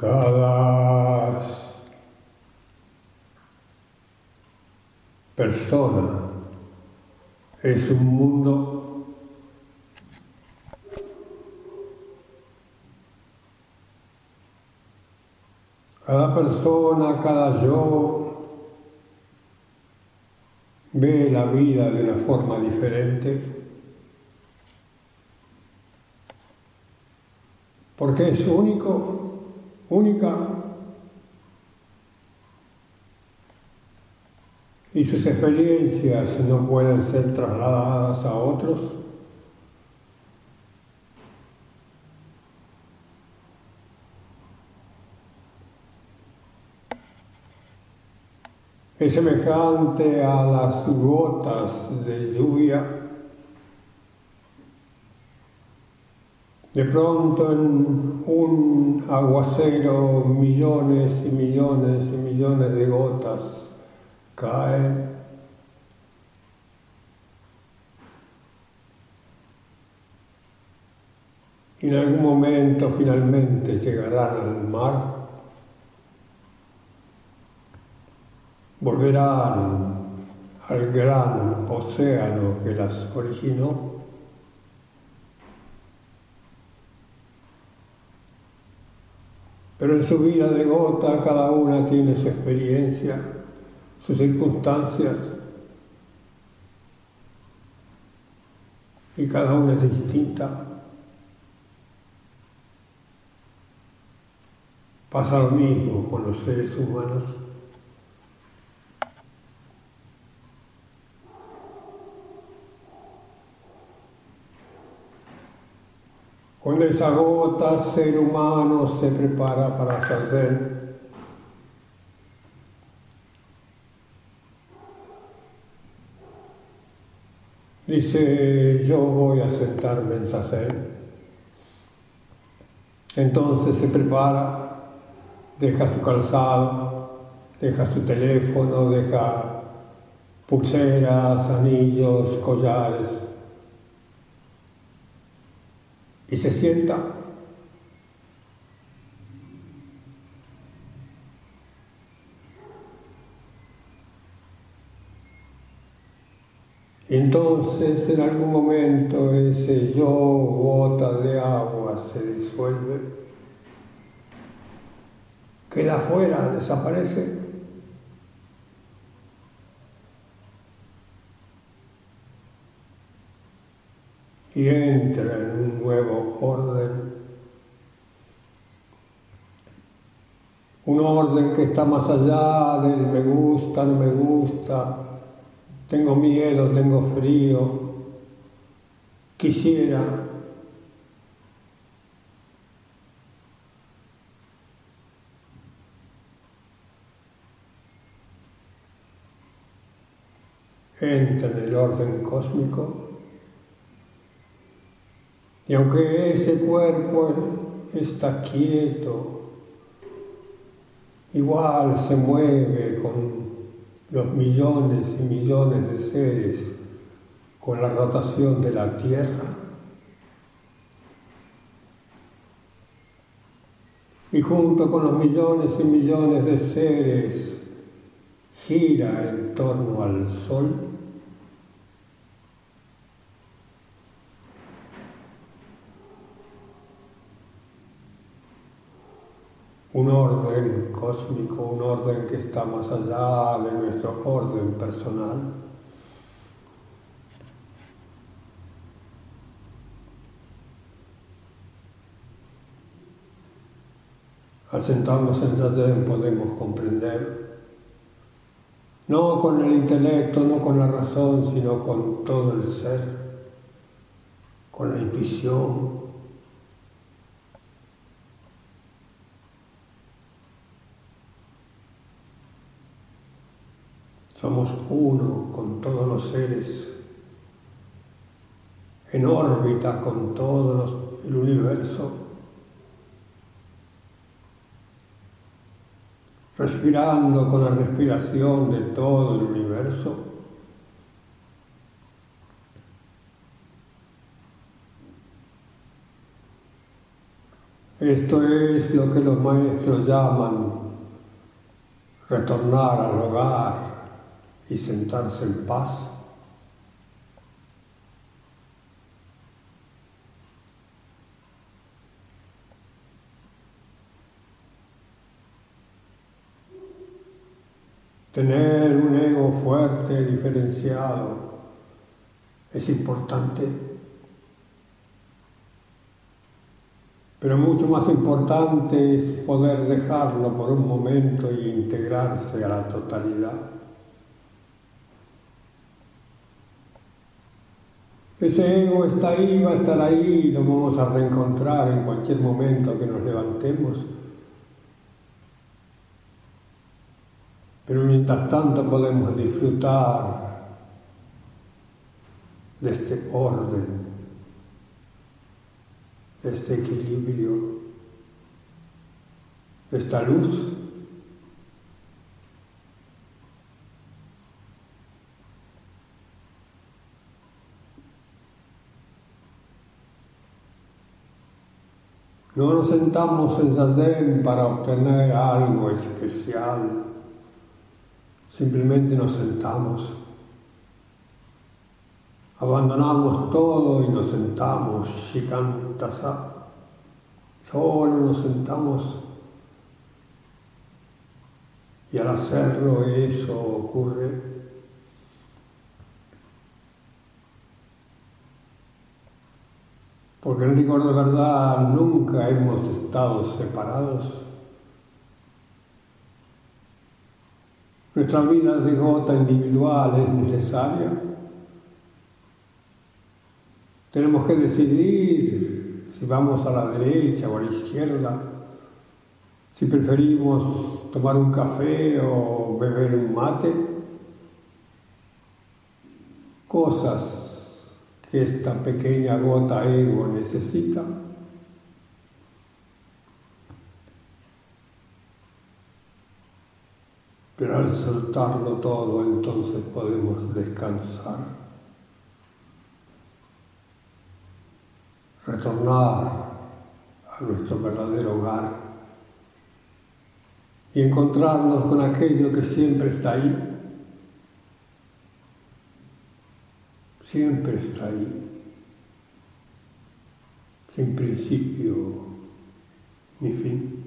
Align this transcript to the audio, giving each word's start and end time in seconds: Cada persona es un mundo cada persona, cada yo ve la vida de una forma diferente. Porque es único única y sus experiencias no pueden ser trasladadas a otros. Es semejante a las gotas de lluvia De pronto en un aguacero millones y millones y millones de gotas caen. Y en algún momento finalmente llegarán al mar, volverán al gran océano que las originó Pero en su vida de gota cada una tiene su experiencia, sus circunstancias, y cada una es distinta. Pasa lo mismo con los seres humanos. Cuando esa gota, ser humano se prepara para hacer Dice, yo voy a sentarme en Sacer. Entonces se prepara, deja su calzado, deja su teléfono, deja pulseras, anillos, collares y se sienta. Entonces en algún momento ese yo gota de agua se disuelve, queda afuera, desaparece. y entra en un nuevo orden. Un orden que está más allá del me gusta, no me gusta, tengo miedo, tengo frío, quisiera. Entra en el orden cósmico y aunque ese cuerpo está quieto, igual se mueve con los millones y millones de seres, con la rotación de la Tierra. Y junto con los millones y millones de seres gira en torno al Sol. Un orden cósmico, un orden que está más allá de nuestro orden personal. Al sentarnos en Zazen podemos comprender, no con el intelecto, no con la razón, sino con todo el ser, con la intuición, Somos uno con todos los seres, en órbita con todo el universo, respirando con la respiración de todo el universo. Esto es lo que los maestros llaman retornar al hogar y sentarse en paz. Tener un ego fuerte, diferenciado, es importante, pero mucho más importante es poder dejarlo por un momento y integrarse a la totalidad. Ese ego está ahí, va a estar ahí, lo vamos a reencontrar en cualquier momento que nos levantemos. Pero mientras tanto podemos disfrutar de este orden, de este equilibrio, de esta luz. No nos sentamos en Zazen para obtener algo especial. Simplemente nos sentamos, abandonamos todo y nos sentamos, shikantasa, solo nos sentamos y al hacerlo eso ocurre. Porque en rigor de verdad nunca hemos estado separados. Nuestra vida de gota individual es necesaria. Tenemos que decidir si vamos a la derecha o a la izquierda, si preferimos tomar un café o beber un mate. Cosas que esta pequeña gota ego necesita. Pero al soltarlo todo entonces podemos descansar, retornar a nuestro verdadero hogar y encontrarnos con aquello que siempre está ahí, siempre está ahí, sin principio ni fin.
Cada 0.00 1.42
persona 5.36 6.20
es 7.62 7.90
un 7.90 8.06
mundo 8.06 8.80
cada 16.06 16.34
persona, 16.34 17.20
cada 17.20 17.62
yo 17.62 18.46
ve 20.94 21.30
la 21.30 21.44
vida 21.44 21.90
de 21.90 22.04
una 22.04 22.24
forma 22.24 22.58
diferente. 22.58 23.38
Porque 27.96 28.30
es 28.30 28.40
único 28.46 29.29
única 29.90 30.36
y 34.92 35.04
sus 35.04 35.26
experiencias 35.26 36.38
no 36.40 36.66
pueden 36.66 37.02
ser 37.02 37.34
trasladadas 37.34 38.24
a 38.24 38.34
otros. 38.34 38.80
Es 48.98 49.14
semejante 49.14 50.22
a 50.22 50.44
las 50.44 50.86
gotas 50.86 52.04
de 52.04 52.34
lluvia 52.34 52.99
De 56.80 56.86
pronto 56.86 57.52
en 57.52 58.22
un 58.24 59.04
aguacero 59.06 60.24
millones 60.24 61.22
y 61.26 61.28
millones 61.28 62.06
y 62.06 62.16
millones 62.16 62.74
de 62.74 62.86
gotas 62.86 63.42
caen. 64.34 65.10
Y 71.80 71.88
en 71.88 71.96
algún 71.96 72.22
momento 72.22 72.88
finalmente 72.96 73.78
llegarán 73.78 74.36
al 74.36 74.66
mar, 74.66 74.94
volverán 78.80 79.96
al 80.66 80.92
gran 80.92 81.66
océano 81.68 82.54
que 82.64 82.74
las 82.74 83.06
originó 83.14 83.89
Pero 89.80 89.96
en 89.96 90.04
su 90.04 90.18
vida 90.18 90.46
de 90.48 90.64
gota 90.64 91.22
cada 91.24 91.50
una 91.50 91.86
tiene 91.86 92.14
su 92.14 92.28
experiencia, 92.28 93.18
sus 94.02 94.18
circunstancias, 94.18 95.16
y 99.16 99.26
cada 99.26 99.54
una 99.54 99.72
es 99.72 99.82
distinta. 99.82 100.66
Pasa 105.08 105.38
lo 105.38 105.50
mismo 105.50 106.08
con 106.08 106.26
los 106.26 106.36
seres 106.40 106.76
humanos. 106.76 107.24
Cuando 116.62 116.84
esa 116.84 117.10
gota, 117.10 117.78
ser 117.78 118.18
humano 118.18 118.86
se 118.86 119.08
prepara 119.08 119.76
para 119.76 119.96
hacer 119.96 120.78
Dice, 127.86 128.84
yo 128.86 128.98
voy 128.98 129.40
a 129.40 129.50
sentarme 129.50 130.14
en 130.14 130.28
Sacer. 130.28 130.72
Entonces 133.16 133.74
se 133.78 133.88
prepara, 133.88 134.92
deja 135.58 135.92
su 135.92 136.00
calzado, 136.00 137.22
deja 137.60 137.84
su 137.86 138.02
teléfono, 138.02 138.90
deja 138.90 139.62
pulseras, 140.46 141.50
anillos, 141.50 142.36
collares 142.44 143.08
y 146.30 146.36
se 146.36 146.50
sienta. 146.50 146.96
Entonces 157.08 158.08
en 158.08 158.20
algún 158.20 158.52
momento 158.52 159.34
ese 159.34 159.92
yo 159.92 160.06
gota 160.06 161.18
de 161.18 161.40
agua 161.40 162.00
se 162.12 162.24
disuelve, 162.34 163.00
queda 165.68 165.96
afuera, 165.96 166.50
desaparece. 166.54 167.40
y 174.54 174.68
entra 174.68 175.38
en 175.38 175.50
un 175.50 175.82
nuevo 175.82 176.38
orden. 176.40 177.10
Un 180.90 180.98
orden 180.98 181.52
que 181.52 181.62
está 181.62 181.84
más 181.84 182.08
allá 182.08 182.82
del 182.82 183.06
me 183.06 183.20
gusta, 183.20 183.84
no 183.84 183.94
me 183.94 184.08
gusta, 184.08 184.98
tengo 185.88 186.16
miedo, 186.16 186.68
tengo 186.72 187.00
frío, 187.14 187.80
quisiera. 189.36 190.02
Entra 201.00 201.50
en 201.50 201.58
el 201.58 201.74
orden 201.76 202.24
cósmico 202.24 203.10
y 205.68 205.74
aunque 205.74 206.32
ese 206.34 206.54
cuerpo 206.58 207.32
está 207.94 208.42
quieto, 208.42 209.39
igual 211.32 211.96
se 211.96 212.16
mueve 212.16 213.00
con 213.00 213.40
los 214.10 214.26
millones 214.32 215.08
y 215.18 215.22
millones 215.22 215.90
de 215.90 215.98
seres, 216.00 216.72
con 217.60 217.80
la 217.80 217.88
rotación 217.88 218.60
de 218.60 218.72
la 218.72 218.96
Tierra. 218.96 219.56
Y 224.32 224.40
junto 224.40 224.90
con 224.90 225.04
los 225.04 225.24
millones 225.24 225.72
y 225.78 225.84
millones 225.84 226.44
de 226.44 226.58
seres 226.58 227.56
gira 228.66 229.30
en 229.30 229.54
torno 229.54 230.02
al 230.02 230.28
Sol. 230.28 230.89
Un 239.92 240.08
orden 240.08 240.92
cósmico, 240.92 241.62
un 241.62 241.82
orden 241.82 242.26
que 242.26 242.36
está 242.36 242.64
más 242.64 242.88
allá 242.88 243.58
de 243.58 243.72
nuestro 243.72 244.20
orden 244.24 244.74
personal. 244.74 245.54
Al 254.70 254.84
sentarnos 254.84 255.42
en 255.42 255.56
Zazen 255.56 256.04
podemos 256.04 256.52
comprender, 256.56 257.58
no 259.08 259.40
con 259.40 259.64
el 259.64 259.72
intelecto, 259.72 260.44
no 260.44 260.60
con 260.60 260.78
la 260.78 260.86
razón, 260.86 261.50
sino 261.52 261.80
con 261.80 262.22
todo 262.24 262.52
el 262.52 262.62
ser, 262.62 263.00
con 264.70 264.92
la 264.94 265.00
intuición, 265.00 266.09
Somos 274.40 274.72
uno 274.88 275.52
con 275.54 275.82
todos 275.82 276.08
los 276.08 276.30
seres, 276.30 276.88
en 279.12 279.26
órbita 279.26 280.00
con 280.00 280.32
todo 280.34 281.18
el 281.26 281.36
universo, 281.36 282.12
respirando 286.56 287.50
con 287.50 287.64
la 287.64 287.70
respiración 287.72 288.70
de 288.70 288.80
todo 288.94 289.34
el 289.34 289.42
universo. 289.42 290.16
Esto 297.98 298.42
es 298.42 298.94
lo 298.94 299.12
que 299.12 299.20
los 299.20 299.38
maestros 299.38 300.06
llaman 300.06 300.80
retornar 302.30 303.00
al 303.00 303.20
hogar 303.20 303.89
y 304.70 304.78
sentarse 304.78 305.44
en 305.44 305.66
paz. 305.66 305.90
Tener 318.32 318.96
un 318.96 319.16
ego 319.16 319.60
fuerte, 319.64 320.24
diferenciado, 320.24 321.50
es 322.72 322.88
importante, 322.88 323.66
pero 327.40 327.58
mucho 327.58 327.88
más 327.88 328.06
importante 328.06 329.16
es 329.16 329.24
poder 329.44 329.80
dejarlo 329.88 330.56
por 330.56 330.70
un 330.70 330.86
momento 330.86 331.50
y 331.50 331.70
integrarse 331.70 332.64
a 332.64 332.68
la 332.68 332.88
totalidad. 332.88 333.79
Ese 338.40 338.84
ego 338.84 339.04
está 339.04 339.30
ahí, 339.30 339.62
va 339.62 339.72
a 339.72 339.74
estar 339.74 340.00
ahí, 340.00 340.50
lo 340.50 340.60
vamos 340.60 340.96
a 340.96 341.10
reencontrar 341.10 341.88
en 341.88 342.04
cualquier 342.04 342.40
momento 342.40 342.98
que 342.98 343.06
nos 343.06 343.20
levantemos. 343.22 343.98
Pero 347.86 348.04
mientras 348.04 348.48
tanto 348.48 348.88
podemos 348.88 349.36
disfrutar 349.36 350.40
de 352.80 352.90
este 352.90 353.28
orden, 353.30 353.86
de 356.42 356.54
este 356.54 356.74
equilibrio, 356.74 357.80
de 359.90 359.98
esta 359.98 360.22
luz. 360.22 360.79
No 372.56 372.74
nos 372.74 372.88
sentamos 372.88 373.58
en 373.60 373.74
Zazen 373.74 374.42
para 374.42 374.66
obtener 374.66 375.32
algo 375.32 375.90
especial. 375.90 377.04
Simplemente 378.50 379.14
nos 379.14 379.32
sentamos, 379.32 380.12
abandonamos 382.58 383.50
todo 383.50 384.04
y 384.04 384.08
nos 384.08 384.30
sentamos, 384.30 385.08
shikantasa, 385.32 386.52
solo 387.70 388.16
nos 388.16 388.38
sentamos 388.38 389.18
y 392.12 392.18
al 392.18 392.28
hacerlo 392.28 393.04
eso 393.04 393.58
ocurre. 393.58 394.49
Porque 400.42 400.64
en 400.64 400.76
rigor 400.76 401.06
de 401.06 401.12
verdad 401.12 401.88
nunca 401.88 402.48
hemos 402.48 402.86
estado 402.88 403.44
separados. 403.44 404.42
Nuestra 408.14 408.40
vida 408.40 408.76
de 408.78 408.94
gota 408.96 409.34
individual 409.34 410.20
es 410.20 410.28
necesaria. 410.30 411.12
Tenemos 414.10 414.46
que 414.46 414.56
decidir 414.56 416.06
si 416.10 416.26
vamos 416.26 416.66
a 416.66 416.70
la 416.70 416.86
derecha 416.86 417.48
o 417.48 417.58
a 417.58 417.62
la 417.62 417.70
izquierda, 417.70 418.42
si 419.72 419.86
preferimos 419.86 421.10
tomar 421.12 421.36
un 421.36 421.52
café 421.52 422.20
o 422.20 422.76
beber 422.78 423.14
un 423.14 423.34
mate. 423.34 423.72
Cosas 426.66 427.39
que 428.30 428.42
esta 428.42 428.74
pequeña 428.74 429.36
gota 429.38 429.84
ego 429.84 430.28
necesita. 430.28 431.02
Pero 437.56 437.76
al 437.76 437.90
soltarlo 437.90 438.72
todo 438.76 439.22
entonces 439.22 439.82
podemos 439.92 440.54
descansar, 440.54 441.38
retornar 445.44 446.50
a 447.38 447.42
nuestro 447.42 447.80
verdadero 447.80 448.36
hogar 448.36 448.90
y 450.94 451.02
encontrarnos 451.02 451.84
con 451.84 452.00
aquello 452.00 452.52
que 452.52 452.62
siempre 452.62 453.10
está 453.10 453.32
ahí, 453.32 453.69
siempre 457.30 457.76
está 457.76 458.06
ahí, 458.06 458.26
sin 460.94 461.14
principio 461.14 462.24
ni 463.38 463.52
fin. 463.52 463.99